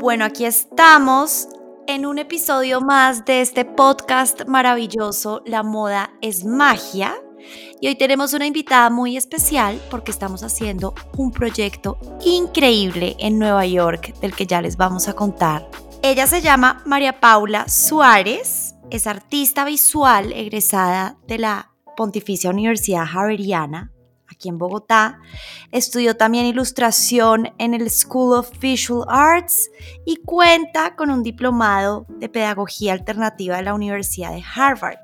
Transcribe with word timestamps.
Bueno, 0.00 0.24
aquí 0.24 0.46
estamos 0.46 1.46
en 1.86 2.06
un 2.06 2.18
episodio 2.18 2.80
más 2.80 3.26
de 3.26 3.42
este 3.42 3.66
podcast 3.66 4.46
maravilloso, 4.46 5.42
La 5.44 5.62
moda 5.62 6.14
es 6.22 6.46
magia. 6.46 7.12
Y 7.82 7.88
hoy 7.88 7.96
tenemos 7.96 8.32
una 8.32 8.46
invitada 8.46 8.88
muy 8.88 9.18
especial 9.18 9.78
porque 9.90 10.10
estamos 10.10 10.42
haciendo 10.42 10.94
un 11.18 11.30
proyecto 11.30 11.98
increíble 12.24 13.14
en 13.18 13.38
Nueva 13.38 13.66
York 13.66 14.18
del 14.20 14.34
que 14.34 14.46
ya 14.46 14.62
les 14.62 14.78
vamos 14.78 15.06
a 15.06 15.12
contar. 15.12 15.68
Ella 16.00 16.26
se 16.26 16.40
llama 16.40 16.82
María 16.86 17.20
Paula 17.20 17.68
Suárez, 17.68 18.76
es 18.88 19.06
artista 19.06 19.66
visual 19.66 20.32
egresada 20.32 21.18
de 21.26 21.40
la 21.40 21.72
Pontificia 21.94 22.48
Universidad 22.48 23.04
Javeriana 23.04 23.92
aquí 24.40 24.48
en 24.48 24.58
Bogotá. 24.58 25.20
Estudió 25.70 26.16
también 26.16 26.46
ilustración 26.46 27.52
en 27.58 27.74
el 27.74 27.90
School 27.90 28.38
of 28.38 28.58
Visual 28.58 29.04
Arts 29.06 29.70
y 30.06 30.16
cuenta 30.16 30.96
con 30.96 31.10
un 31.10 31.22
diplomado 31.22 32.06
de 32.08 32.30
pedagogía 32.30 32.94
alternativa 32.94 33.56
de 33.56 33.64
la 33.64 33.74
Universidad 33.74 34.32
de 34.32 34.42
Harvard. 34.42 34.96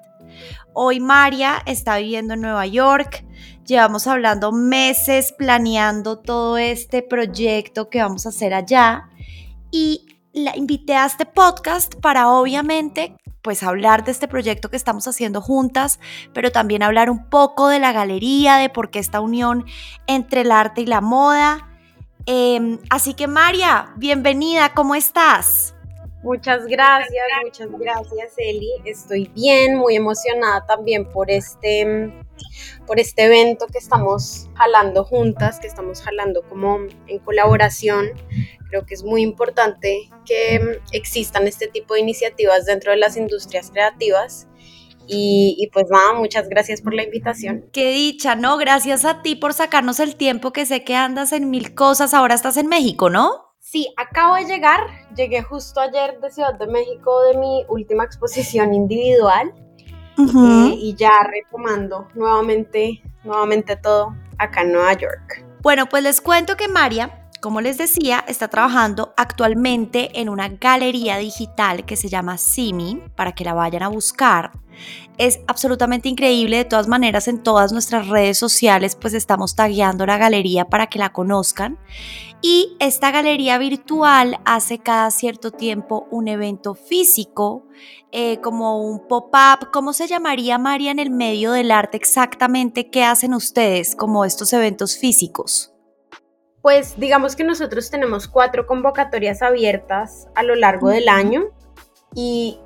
Hoy 0.72 1.00
María 1.00 1.62
está 1.66 1.98
viviendo 1.98 2.32
en 2.32 2.40
Nueva 2.40 2.66
York. 2.66 3.26
Llevamos 3.66 4.06
hablando 4.06 4.52
meses 4.52 5.34
planeando 5.36 6.18
todo 6.18 6.56
este 6.56 7.02
proyecto 7.02 7.90
que 7.90 8.00
vamos 8.00 8.24
a 8.24 8.30
hacer 8.30 8.54
allá 8.54 9.10
y 9.70 10.06
la 10.32 10.56
invité 10.56 10.94
a 10.94 11.04
este 11.04 11.26
podcast 11.26 11.94
para 11.96 12.30
obviamente 12.30 13.16
pues 13.46 13.62
hablar 13.62 14.04
de 14.04 14.10
este 14.10 14.26
proyecto 14.26 14.70
que 14.70 14.76
estamos 14.76 15.06
haciendo 15.06 15.40
juntas, 15.40 16.00
pero 16.32 16.50
también 16.50 16.82
hablar 16.82 17.10
un 17.10 17.26
poco 17.26 17.68
de 17.68 17.78
la 17.78 17.92
galería, 17.92 18.56
de 18.56 18.68
por 18.68 18.90
qué 18.90 18.98
esta 18.98 19.20
unión 19.20 19.64
entre 20.08 20.40
el 20.40 20.50
arte 20.50 20.80
y 20.80 20.86
la 20.86 21.00
moda. 21.00 21.68
Em, 22.26 22.80
así 22.90 23.14
que 23.14 23.28
María, 23.28 23.92
bienvenida, 23.98 24.74
¿cómo 24.74 24.96
estás? 24.96 25.75
Muchas 26.26 26.66
gracias, 26.66 27.22
muchas 27.44 27.70
gracias 27.70 28.32
Eli. 28.36 28.72
Estoy 28.84 29.30
bien, 29.32 29.76
muy 29.76 29.94
emocionada 29.94 30.66
también 30.66 31.08
por 31.08 31.30
este, 31.30 32.12
por 32.84 32.98
este 32.98 33.26
evento 33.26 33.68
que 33.68 33.78
estamos 33.78 34.50
jalando 34.56 35.04
juntas, 35.04 35.60
que 35.60 35.68
estamos 35.68 36.02
jalando 36.02 36.42
como 36.48 36.80
en 37.06 37.20
colaboración. 37.20 38.06
Creo 38.68 38.84
que 38.84 38.94
es 38.94 39.04
muy 39.04 39.22
importante 39.22 40.10
que 40.24 40.80
existan 40.90 41.46
este 41.46 41.68
tipo 41.68 41.94
de 41.94 42.00
iniciativas 42.00 42.66
dentro 42.66 42.90
de 42.90 42.96
las 42.96 43.16
industrias 43.16 43.70
creativas. 43.70 44.48
Y, 45.06 45.54
y, 45.60 45.68
pues 45.68 45.86
nada, 45.88 46.14
muchas 46.14 46.48
gracias 46.48 46.82
por 46.82 46.92
la 46.92 47.04
invitación. 47.04 47.70
Qué 47.72 47.92
dicha, 47.92 48.34
¿no? 48.34 48.56
Gracias 48.56 49.04
a 49.04 49.22
ti 49.22 49.36
por 49.36 49.54
sacarnos 49.54 50.00
el 50.00 50.16
tiempo 50.16 50.52
que 50.52 50.66
sé 50.66 50.82
que 50.82 50.96
andas 50.96 51.30
en 51.30 51.50
mil 51.50 51.76
cosas. 51.76 52.14
Ahora 52.14 52.34
estás 52.34 52.56
en 52.56 52.66
México, 52.66 53.10
¿no? 53.10 53.45
Sí, 53.68 53.92
acabo 53.96 54.36
de 54.36 54.44
llegar. 54.44 54.86
Llegué 55.16 55.42
justo 55.42 55.80
ayer 55.80 56.20
de 56.20 56.30
Ciudad 56.30 56.54
de 56.54 56.68
México 56.68 57.20
de 57.22 57.36
mi 57.36 57.64
última 57.68 58.04
exposición 58.04 58.72
individual. 58.72 59.52
Eh, 60.16 60.74
y 60.78 60.94
ya 60.94 61.10
retomando 61.28 62.06
nuevamente, 62.14 63.02
nuevamente 63.24 63.74
todo 63.74 64.14
acá 64.38 64.62
en 64.62 64.72
Nueva 64.72 64.92
York. 64.92 65.44
Bueno, 65.62 65.86
pues 65.88 66.04
les 66.04 66.20
cuento 66.20 66.56
que 66.56 66.68
María 66.68 67.25
como 67.40 67.60
les 67.60 67.78
decía, 67.78 68.24
está 68.26 68.48
trabajando 68.48 69.12
actualmente 69.16 70.20
en 70.20 70.28
una 70.28 70.48
galería 70.48 71.18
digital 71.18 71.84
que 71.84 71.96
se 71.96 72.08
llama 72.08 72.38
Simi, 72.38 73.02
para 73.14 73.32
que 73.32 73.44
la 73.44 73.54
vayan 73.54 73.82
a 73.82 73.88
buscar. 73.88 74.52
Es 75.18 75.40
absolutamente 75.46 76.08
increíble, 76.08 76.58
de 76.58 76.64
todas 76.64 76.88
maneras 76.88 77.28
en 77.28 77.42
todas 77.42 77.72
nuestras 77.72 78.08
redes 78.08 78.38
sociales 78.38 78.96
pues 78.96 79.14
estamos 79.14 79.56
tagueando 79.56 80.04
la 80.04 80.18
galería 80.18 80.66
para 80.66 80.88
que 80.88 80.98
la 80.98 81.12
conozcan. 81.12 81.78
Y 82.42 82.76
esta 82.80 83.10
galería 83.10 83.56
virtual 83.58 84.38
hace 84.44 84.78
cada 84.78 85.10
cierto 85.10 85.50
tiempo 85.50 86.06
un 86.10 86.28
evento 86.28 86.74
físico, 86.74 87.66
eh, 88.12 88.40
como 88.40 88.82
un 88.82 89.08
pop-up. 89.08 89.70
¿Cómo 89.72 89.92
se 89.92 90.06
llamaría, 90.06 90.58
María, 90.58 90.90
en 90.90 90.98
el 90.98 91.10
medio 91.10 91.52
del 91.52 91.70
arte 91.70 91.96
exactamente? 91.96 92.90
¿Qué 92.90 93.04
hacen 93.04 93.32
ustedes 93.32 93.96
como 93.96 94.24
estos 94.24 94.52
eventos 94.52 94.98
físicos? 94.98 95.75
Pues 96.66 96.98
digamos 96.98 97.36
que 97.36 97.44
nosotros 97.44 97.92
tenemos 97.92 98.26
cuatro 98.26 98.66
convocatorias 98.66 99.40
abiertas 99.40 100.26
a 100.34 100.42
lo 100.42 100.56
largo 100.56 100.88
del 100.88 101.08
año 101.08 101.44
y 102.12 102.58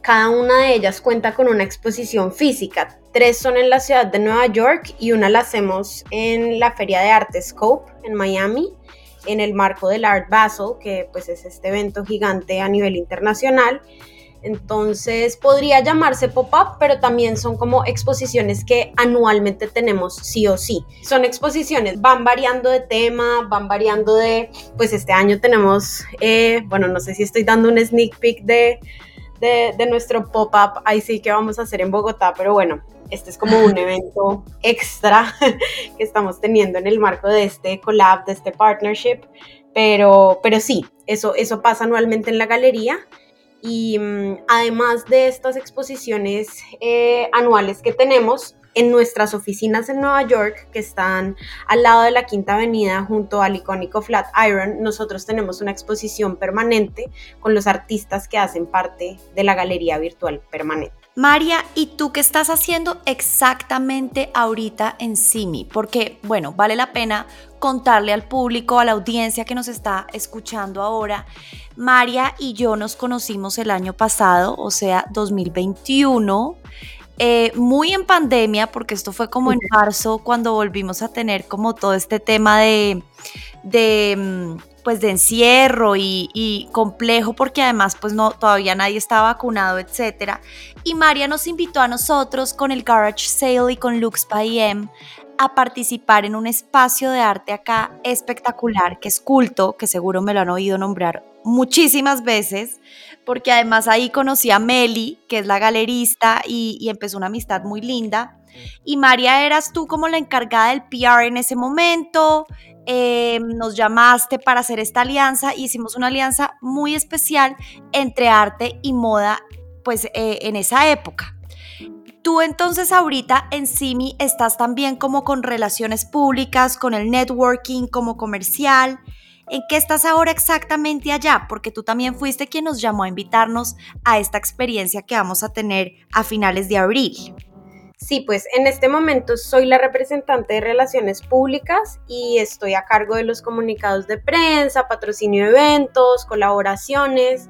cada 0.00 0.30
una 0.30 0.62
de 0.62 0.72
ellas 0.72 1.02
cuenta 1.02 1.34
con 1.34 1.46
una 1.46 1.62
exposición 1.62 2.32
física. 2.32 2.98
Tres 3.12 3.36
son 3.36 3.58
en 3.58 3.68
la 3.68 3.78
ciudad 3.78 4.06
de 4.06 4.20
Nueva 4.20 4.46
York 4.46 4.94
y 4.98 5.12
una 5.12 5.28
la 5.28 5.40
hacemos 5.40 6.02
en 6.10 6.58
la 6.58 6.72
Feria 6.72 7.02
de 7.02 7.10
Arte 7.10 7.42
Scope 7.42 7.92
en 8.04 8.14
Miami, 8.14 8.72
en 9.26 9.40
el 9.40 9.52
marco 9.52 9.88
del 9.88 10.06
Art 10.06 10.30
Basel, 10.30 10.68
que 10.80 11.10
pues 11.12 11.28
es 11.28 11.44
este 11.44 11.68
evento 11.68 12.06
gigante 12.06 12.62
a 12.62 12.70
nivel 12.70 12.96
internacional. 12.96 13.82
Entonces 14.42 15.36
podría 15.36 15.80
llamarse 15.80 16.28
pop-up, 16.28 16.78
pero 16.78 17.00
también 17.00 17.36
son 17.36 17.56
como 17.56 17.84
exposiciones 17.84 18.64
que 18.64 18.92
anualmente 18.96 19.66
tenemos 19.66 20.16
sí 20.16 20.46
o 20.46 20.56
sí. 20.56 20.84
Son 21.02 21.24
exposiciones, 21.24 22.00
van 22.00 22.24
variando 22.24 22.70
de 22.70 22.80
tema, 22.80 23.46
van 23.48 23.68
variando 23.68 24.14
de, 24.14 24.50
pues 24.76 24.92
este 24.92 25.12
año 25.12 25.40
tenemos, 25.40 26.04
eh, 26.20 26.62
bueno, 26.66 26.88
no 26.88 27.00
sé 27.00 27.14
si 27.14 27.22
estoy 27.22 27.44
dando 27.44 27.68
un 27.68 27.78
sneak 27.78 28.18
peek 28.18 28.42
de, 28.42 28.78
de, 29.40 29.86
nuestro 29.86 30.30
pop-up, 30.30 30.82
ahí 30.84 31.00
sí 31.00 31.20
que 31.20 31.30
vamos 31.30 31.58
a 31.58 31.62
hacer 31.62 31.80
en 31.80 31.90
Bogotá, 31.90 32.32
pero 32.36 32.52
bueno, 32.52 32.82
este 33.10 33.30
es 33.30 33.38
como 33.38 33.58
un 33.58 33.76
evento 33.78 34.44
extra 34.62 35.34
que 35.98 36.04
estamos 36.04 36.40
teniendo 36.40 36.78
en 36.78 36.86
el 36.86 36.98
marco 36.98 37.28
de 37.28 37.44
este 37.44 37.80
collab, 37.80 38.24
de 38.24 38.32
este 38.32 38.52
partnership, 38.52 39.20
pero, 39.74 40.40
pero 40.42 40.60
sí, 40.60 40.86
eso, 41.06 41.34
eso 41.34 41.62
pasa 41.62 41.84
anualmente 41.84 42.30
en 42.30 42.38
la 42.38 42.46
galería. 42.46 42.98
Y 43.62 43.98
mm, 43.98 44.44
además 44.48 45.04
de 45.06 45.28
estas 45.28 45.56
exposiciones 45.56 46.48
eh, 46.80 47.28
anuales 47.32 47.82
que 47.82 47.92
tenemos, 47.92 48.56
en 48.76 48.90
nuestras 48.90 49.32
oficinas 49.32 49.88
en 49.88 50.02
Nueva 50.02 50.22
York, 50.22 50.68
que 50.70 50.78
están 50.78 51.34
al 51.66 51.82
lado 51.82 52.02
de 52.02 52.10
la 52.10 52.26
Quinta 52.26 52.56
Avenida 52.56 53.02
junto 53.04 53.40
al 53.40 53.56
icónico 53.56 54.02
Flatiron, 54.02 54.82
nosotros 54.82 55.24
tenemos 55.24 55.62
una 55.62 55.70
exposición 55.70 56.36
permanente 56.36 57.10
con 57.40 57.54
los 57.54 57.66
artistas 57.66 58.28
que 58.28 58.36
hacen 58.36 58.66
parte 58.66 59.16
de 59.34 59.44
la 59.44 59.54
galería 59.54 59.98
virtual 59.98 60.42
permanente. 60.50 61.05
María, 61.16 61.64
¿y 61.74 61.86
tú 61.86 62.12
qué 62.12 62.20
estás 62.20 62.50
haciendo 62.50 63.00
exactamente 63.06 64.30
ahorita 64.34 64.96
en 64.98 65.16
Simi? 65.16 65.64
Porque, 65.64 66.18
bueno, 66.22 66.52
vale 66.52 66.76
la 66.76 66.92
pena 66.92 67.26
contarle 67.58 68.12
al 68.12 68.28
público, 68.28 68.78
a 68.78 68.84
la 68.84 68.92
audiencia 68.92 69.46
que 69.46 69.54
nos 69.54 69.66
está 69.66 70.06
escuchando 70.12 70.82
ahora. 70.82 71.24
María 71.74 72.34
y 72.38 72.52
yo 72.52 72.76
nos 72.76 72.96
conocimos 72.96 73.56
el 73.56 73.70
año 73.70 73.94
pasado, 73.94 74.56
o 74.58 74.70
sea, 74.70 75.06
2021. 75.10 76.58
Eh, 77.16 77.50
muy 77.54 77.94
en 77.94 78.04
pandemia, 78.04 78.70
porque 78.70 78.92
esto 78.92 79.10
fue 79.10 79.30
como 79.30 79.52
en 79.52 79.60
marzo 79.70 80.18
cuando 80.18 80.52
volvimos 80.52 81.00
a 81.00 81.08
tener 81.08 81.46
como 81.46 81.74
todo 81.74 81.94
este 81.94 82.20
tema 82.20 82.60
de, 82.60 83.02
de 83.62 84.16
mm, 84.18 84.75
pues 84.86 85.00
de 85.00 85.10
encierro 85.10 85.96
y, 85.96 86.68
complejo 86.70 87.32
porque 87.32 87.60
además 87.60 87.96
pues 88.00 88.12
no 88.12 88.30
todavía 88.30 88.76
nadie 88.76 88.98
está 88.98 89.20
vacunado, 89.20 89.80
etcétera. 89.80 90.40
Y 90.84 90.94
María 90.94 91.26
nos 91.26 91.48
invitó 91.48 91.80
a 91.80 91.88
nosotros 91.88 92.54
con 92.54 92.70
el 92.70 92.84
Garage 92.84 93.26
Sale 93.26 93.72
y 93.72 93.76
con 93.78 93.98
Lux 93.98 94.28
by 94.30 94.60
M 94.60 94.88
a 95.38 95.56
participar 95.56 96.24
en 96.24 96.36
un 96.36 96.46
espacio 96.46 97.10
de 97.10 97.18
arte 97.18 97.52
acá 97.52 97.98
espectacular 98.04 99.00
que 99.00 99.08
es 99.08 99.18
culto, 99.18 99.76
que 99.76 99.88
seguro 99.88 100.22
me 100.22 100.32
lo 100.32 100.38
han 100.42 100.50
oído 100.50 100.78
nombrar 100.78 101.24
muchísimas 101.42 102.22
veces, 102.22 102.78
porque 103.24 103.50
además 103.50 103.88
ahí 103.88 104.10
conocí 104.10 104.52
a 104.52 104.60
Meli, 104.60 105.18
que 105.28 105.38
es 105.38 105.46
la 105.46 105.58
galerista, 105.58 106.42
y, 106.46 106.78
y 106.80 106.90
empezó 106.90 107.16
una 107.16 107.26
amistad 107.26 107.64
muy 107.64 107.80
linda. 107.80 108.38
Y 108.84 108.96
María, 108.96 109.44
eras 109.44 109.72
tú 109.72 109.86
como 109.86 110.08
la 110.08 110.18
encargada 110.18 110.70
del 110.70 110.84
PR 110.84 111.26
en 111.26 111.36
ese 111.36 111.56
momento, 111.56 112.46
eh, 112.86 113.40
nos 113.40 113.76
llamaste 113.76 114.38
para 114.38 114.60
hacer 114.60 114.78
esta 114.78 115.00
alianza 115.00 115.54
y 115.54 115.64
hicimos 115.64 115.96
una 115.96 116.06
alianza 116.06 116.56
muy 116.60 116.94
especial 116.94 117.56
entre 117.92 118.28
arte 118.28 118.78
y 118.82 118.92
moda, 118.92 119.40
pues 119.84 120.04
eh, 120.06 120.38
en 120.42 120.54
esa 120.54 120.88
época. 120.90 121.36
Tú 122.22 122.40
entonces 122.40 122.90
ahorita 122.90 123.46
en 123.52 123.68
Simi 123.68 124.16
estás 124.18 124.56
también 124.56 124.96
como 124.96 125.22
con 125.22 125.44
relaciones 125.44 126.04
públicas, 126.04 126.76
con 126.76 126.92
el 126.92 127.10
networking, 127.10 127.86
como 127.86 128.16
comercial. 128.16 128.98
¿En 129.48 129.62
qué 129.68 129.76
estás 129.76 130.04
ahora 130.04 130.32
exactamente 130.32 131.12
allá? 131.12 131.46
Porque 131.48 131.70
tú 131.70 131.84
también 131.84 132.16
fuiste 132.16 132.48
quien 132.48 132.64
nos 132.64 132.80
llamó 132.80 133.04
a 133.04 133.08
invitarnos 133.08 133.76
a 134.04 134.18
esta 134.18 134.38
experiencia 134.38 135.02
que 135.02 135.14
vamos 135.14 135.44
a 135.44 135.52
tener 135.52 135.92
a 136.12 136.24
finales 136.24 136.68
de 136.68 136.78
abril. 136.78 137.34
Sí, 137.98 138.20
pues 138.20 138.46
en 138.54 138.66
este 138.66 138.90
momento 138.90 139.38
soy 139.38 139.64
la 139.64 139.78
representante 139.78 140.54
de 140.54 140.60
relaciones 140.60 141.22
públicas 141.22 141.98
y 142.06 142.38
estoy 142.38 142.74
a 142.74 142.84
cargo 142.84 143.14
de 143.14 143.24
los 143.24 143.40
comunicados 143.40 144.06
de 144.06 144.18
prensa, 144.18 144.86
patrocinio 144.86 145.44
de 145.44 145.50
eventos, 145.50 146.26
colaboraciones. 146.26 147.48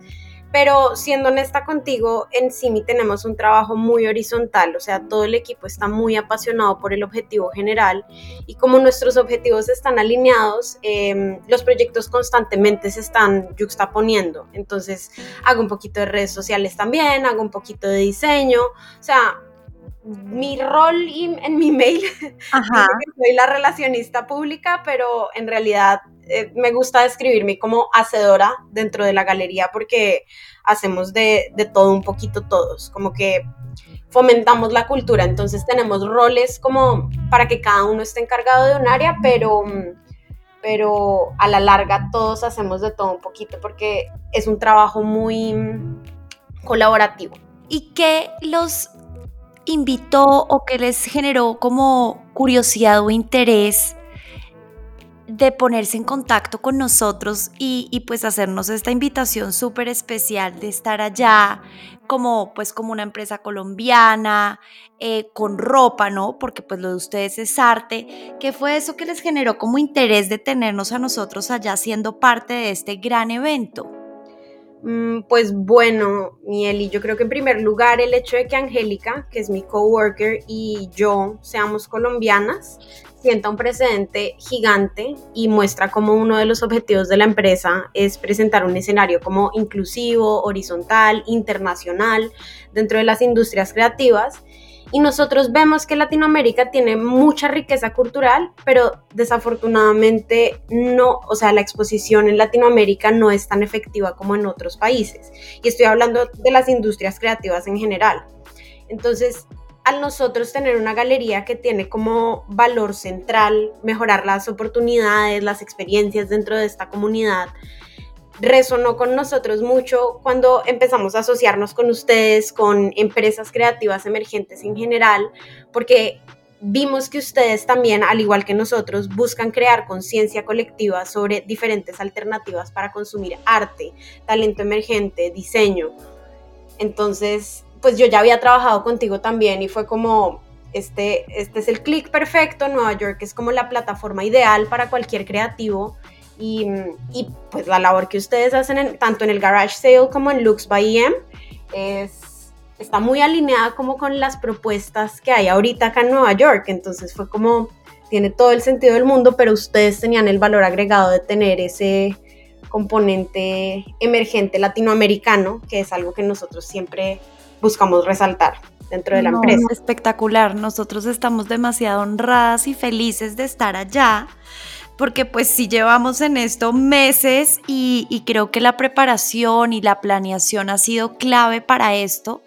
Pero 0.52 0.94
siendo 0.94 1.30
honesta 1.30 1.64
contigo, 1.64 2.28
en 2.30 2.52
CIMI 2.52 2.84
tenemos 2.84 3.24
un 3.24 3.36
trabajo 3.36 3.74
muy 3.74 4.06
horizontal, 4.06 4.76
o 4.76 4.80
sea, 4.80 5.06
todo 5.08 5.24
el 5.24 5.34
equipo 5.34 5.66
está 5.66 5.88
muy 5.88 6.14
apasionado 6.14 6.78
por 6.78 6.94
el 6.94 7.02
objetivo 7.02 7.50
general 7.50 8.06
y 8.46 8.54
como 8.54 8.78
nuestros 8.78 9.16
objetivos 9.16 9.68
están 9.68 9.98
alineados, 9.98 10.78
em, 10.82 11.40
los 11.48 11.64
proyectos 11.64 12.08
constantemente 12.08 12.92
se 12.92 13.00
están 13.00 13.48
juxtaponiendo. 13.58 14.46
Entonces, 14.52 15.10
hago 15.44 15.60
un 15.60 15.68
poquito 15.68 15.98
de 16.00 16.06
redes 16.06 16.30
sociales 16.30 16.76
también, 16.76 17.26
hago 17.26 17.42
un 17.42 17.50
poquito 17.50 17.88
de 17.88 17.98
diseño, 17.98 18.60
o 18.62 19.02
sea, 19.02 19.40
mi 20.06 20.60
rol 20.60 21.08
en 21.10 21.58
mi 21.58 21.72
mail, 21.72 22.00
Ajá. 22.52 22.86
soy 23.16 23.34
la 23.34 23.46
relacionista 23.46 24.26
pública, 24.26 24.82
pero 24.84 25.28
en 25.34 25.48
realidad 25.48 26.00
eh, 26.28 26.52
me 26.54 26.70
gusta 26.70 27.02
describirme 27.02 27.58
como 27.58 27.88
hacedora 27.92 28.54
dentro 28.70 29.04
de 29.04 29.12
la 29.12 29.24
galería 29.24 29.70
porque 29.72 30.24
hacemos 30.64 31.12
de, 31.12 31.52
todo 31.74 31.92
un 31.92 32.02
poquito 32.02 32.42
todos, 32.42 32.90
como 32.90 33.12
que 33.12 33.42
fomentamos 34.10 34.72
la 34.72 34.86
cultura, 34.86 35.24
entonces 35.24 35.66
tenemos 35.66 36.06
roles 36.06 36.60
como 36.60 37.10
para 37.30 37.48
que 37.48 37.60
cada 37.60 37.84
uno 37.84 38.02
esté 38.02 38.20
encargado 38.20 38.66
de 38.66 38.76
un 38.76 38.86
área, 38.86 39.16
pero, 39.22 39.64
pero 40.62 41.32
a 41.38 41.48
la 41.48 41.58
larga 41.58 42.08
todos 42.12 42.44
hacemos 42.44 42.80
de 42.80 42.92
todo 42.92 43.12
un 43.12 43.20
poquito 43.20 43.58
porque 43.60 44.06
es 44.32 44.46
un 44.46 44.58
trabajo 44.58 45.02
muy 45.02 45.54
colaborativo. 46.64 47.36
¿Y 47.68 47.92
qué 47.94 48.30
los 48.42 48.90
invitó 49.66 50.24
o 50.24 50.64
qué 50.64 50.78
les 50.78 51.04
generó 51.04 51.58
como 51.58 52.24
curiosidad 52.32 53.04
o 53.04 53.10
interés 53.10 53.96
de 55.26 55.50
ponerse 55.50 55.96
en 55.96 56.04
contacto 56.04 56.62
con 56.62 56.78
nosotros 56.78 57.50
y, 57.58 58.04
pues 58.06 58.24
hacernos 58.24 58.68
esta 58.68 58.90
invitación 58.90 59.52
súper 59.52 59.88
especial 59.88 60.60
de 60.60 60.68
estar 60.68 61.00
allá 61.00 61.62
como 62.06 62.54
pues 62.54 62.72
como 62.72 62.92
una 62.92 63.02
empresa 63.02 63.38
colombiana, 63.38 64.60
eh, 65.00 65.28
con 65.34 65.58
ropa, 65.58 66.08
¿no? 66.08 66.38
Porque 66.38 66.62
pues 66.62 66.80
lo 66.80 66.90
de 66.90 66.94
ustedes 66.94 67.38
es 67.38 67.58
arte. 67.58 68.36
¿Qué 68.38 68.52
fue 68.52 68.76
eso 68.76 68.96
que 68.96 69.06
les 69.06 69.20
generó 69.20 69.58
como 69.58 69.78
interés 69.78 70.28
de 70.28 70.38
tenernos 70.38 70.92
a 70.92 71.00
nosotros 71.00 71.50
allá 71.50 71.76
siendo 71.76 72.20
parte 72.20 72.54
de 72.54 72.70
este 72.70 72.96
gran 72.96 73.32
evento? 73.32 73.95
Mm, 74.88 75.22
pues 75.28 75.52
bueno, 75.52 76.38
Mieli, 76.46 76.88
yo 76.90 77.00
creo 77.00 77.16
que 77.16 77.24
en 77.24 77.28
primer 77.28 77.60
lugar 77.60 78.00
el 78.00 78.14
hecho 78.14 78.36
de 78.36 78.46
que 78.46 78.54
Angélica, 78.54 79.26
que 79.32 79.40
es 79.40 79.50
mi 79.50 79.62
coworker, 79.62 80.44
y 80.46 80.88
yo 80.94 81.38
seamos 81.42 81.88
colombianas, 81.88 82.78
sienta 83.20 83.50
un 83.50 83.56
precedente 83.56 84.36
gigante 84.38 85.16
y 85.34 85.48
muestra 85.48 85.90
como 85.90 86.14
uno 86.14 86.36
de 86.36 86.44
los 86.44 86.62
objetivos 86.62 87.08
de 87.08 87.16
la 87.16 87.24
empresa 87.24 87.90
es 87.94 88.16
presentar 88.16 88.64
un 88.64 88.76
escenario 88.76 89.18
como 89.18 89.50
inclusivo, 89.54 90.42
horizontal, 90.44 91.24
internacional 91.26 92.30
dentro 92.72 92.98
de 92.98 93.04
las 93.04 93.22
industrias 93.22 93.72
creativas. 93.72 94.44
Y 94.96 94.98
nosotros 94.98 95.52
vemos 95.52 95.84
que 95.86 95.94
Latinoamérica 95.94 96.70
tiene 96.70 96.96
mucha 96.96 97.48
riqueza 97.48 97.92
cultural, 97.92 98.52
pero 98.64 99.04
desafortunadamente 99.12 100.62
no, 100.70 101.20
o 101.28 101.36
sea, 101.36 101.52
la 101.52 101.60
exposición 101.60 102.30
en 102.30 102.38
Latinoamérica 102.38 103.10
no 103.10 103.30
es 103.30 103.46
tan 103.46 103.62
efectiva 103.62 104.16
como 104.16 104.36
en 104.36 104.46
otros 104.46 104.78
países. 104.78 105.30
Y 105.62 105.68
estoy 105.68 105.84
hablando 105.84 106.24
de 106.32 106.50
las 106.50 106.70
industrias 106.70 107.20
creativas 107.20 107.66
en 107.66 107.76
general. 107.76 108.24
Entonces, 108.88 109.46
al 109.84 110.00
nosotros 110.00 110.50
tener 110.54 110.76
una 110.78 110.94
galería 110.94 111.44
que 111.44 111.56
tiene 111.56 111.90
como 111.90 112.46
valor 112.48 112.94
central 112.94 113.72
mejorar 113.82 114.24
las 114.24 114.48
oportunidades, 114.48 115.42
las 115.42 115.60
experiencias 115.60 116.30
dentro 116.30 116.56
de 116.56 116.64
esta 116.64 116.88
comunidad, 116.88 117.48
resonó 118.40 118.96
con 118.96 119.14
nosotros 119.14 119.62
mucho 119.62 120.20
cuando 120.22 120.62
empezamos 120.66 121.14
a 121.14 121.20
asociarnos 121.20 121.74
con 121.74 121.88
ustedes, 121.90 122.52
con 122.52 122.92
empresas 122.96 123.50
creativas 123.50 124.06
emergentes 124.06 124.62
en 124.62 124.76
general, 124.76 125.30
porque 125.72 126.20
vimos 126.60 127.08
que 127.08 127.18
ustedes 127.18 127.66
también, 127.66 128.02
al 128.02 128.20
igual 128.20 128.44
que 128.44 128.54
nosotros, 128.54 129.08
buscan 129.08 129.50
crear 129.50 129.86
conciencia 129.86 130.44
colectiva 130.44 131.04
sobre 131.04 131.42
diferentes 131.42 132.00
alternativas 132.00 132.70
para 132.72 132.92
consumir 132.92 133.38
arte, 133.44 133.92
talento 134.26 134.62
emergente, 134.62 135.30
diseño. 135.30 135.90
Entonces, 136.78 137.64
pues 137.80 137.96
yo 137.98 138.06
ya 138.06 138.20
había 138.20 138.40
trabajado 138.40 138.82
contigo 138.82 139.20
también 139.20 139.62
y 139.62 139.68
fue 139.68 139.86
como, 139.86 140.42
este, 140.72 141.24
este 141.28 141.60
es 141.60 141.68
el 141.68 141.82
clic 141.82 142.10
perfecto, 142.10 142.68
Nueva 142.68 142.92
York 142.94 143.18
es 143.20 143.32
como 143.32 143.52
la 143.52 143.68
plataforma 143.68 144.24
ideal 144.24 144.66
para 144.66 144.90
cualquier 144.90 145.24
creativo 145.24 145.96
y, 146.38 146.66
y 147.12 147.28
pues 147.50 147.66
la 147.66 147.78
labor 147.78 148.08
que 148.08 148.18
ustedes 148.18 148.54
hacen 148.54 148.98
tanto 148.98 149.24
en 149.24 149.30
el 149.30 149.40
Garage 149.40 149.76
Sale 149.76 150.08
como 150.10 150.30
en 150.30 150.44
Lux 150.44 150.68
by 150.68 150.98
EM 150.98 151.14
es, 151.72 152.52
está 152.78 153.00
muy 153.00 153.20
alineada 153.20 153.74
como 153.74 153.96
con 153.96 154.20
las 154.20 154.36
propuestas 154.36 155.20
que 155.20 155.32
hay 155.32 155.48
ahorita 155.48 155.86
acá 155.86 156.02
en 156.02 156.10
Nueva 156.10 156.32
York, 156.32 156.64
entonces 156.68 157.14
fue 157.14 157.28
como, 157.28 157.68
tiene 158.10 158.30
todo 158.30 158.52
el 158.52 158.62
sentido 158.62 158.94
del 158.94 159.04
mundo, 159.04 159.36
pero 159.36 159.52
ustedes 159.52 160.00
tenían 160.00 160.28
el 160.28 160.38
valor 160.38 160.64
agregado 160.64 161.10
de 161.10 161.20
tener 161.20 161.60
ese 161.60 162.16
componente 162.68 163.84
emergente 164.00 164.58
latinoamericano, 164.58 165.62
que 165.68 165.80
es 165.80 165.92
algo 165.92 166.12
que 166.12 166.22
nosotros 166.22 166.66
siempre 166.66 167.20
buscamos 167.62 168.04
resaltar 168.04 168.54
dentro 168.90 169.16
de 169.16 169.22
la 169.22 169.30
empresa. 169.30 169.66
Espectacular, 169.70 170.54
nosotros 170.54 171.06
estamos 171.06 171.48
demasiado 171.48 172.02
honradas 172.02 172.66
y 172.66 172.74
felices 172.74 173.36
de 173.36 173.44
estar 173.44 173.76
allá, 173.76 174.28
porque 174.96 175.24
pues 175.24 175.48
sí 175.48 175.68
llevamos 175.68 176.20
en 176.20 176.36
esto 176.36 176.72
meses 176.72 177.60
y, 177.66 178.06
y 178.10 178.22
creo 178.22 178.50
que 178.50 178.60
la 178.60 178.76
preparación 178.76 179.72
y 179.72 179.80
la 179.80 180.00
planeación 180.00 180.70
ha 180.70 180.78
sido 180.78 181.18
clave 181.18 181.60
para 181.60 181.94
esto. 181.94 182.42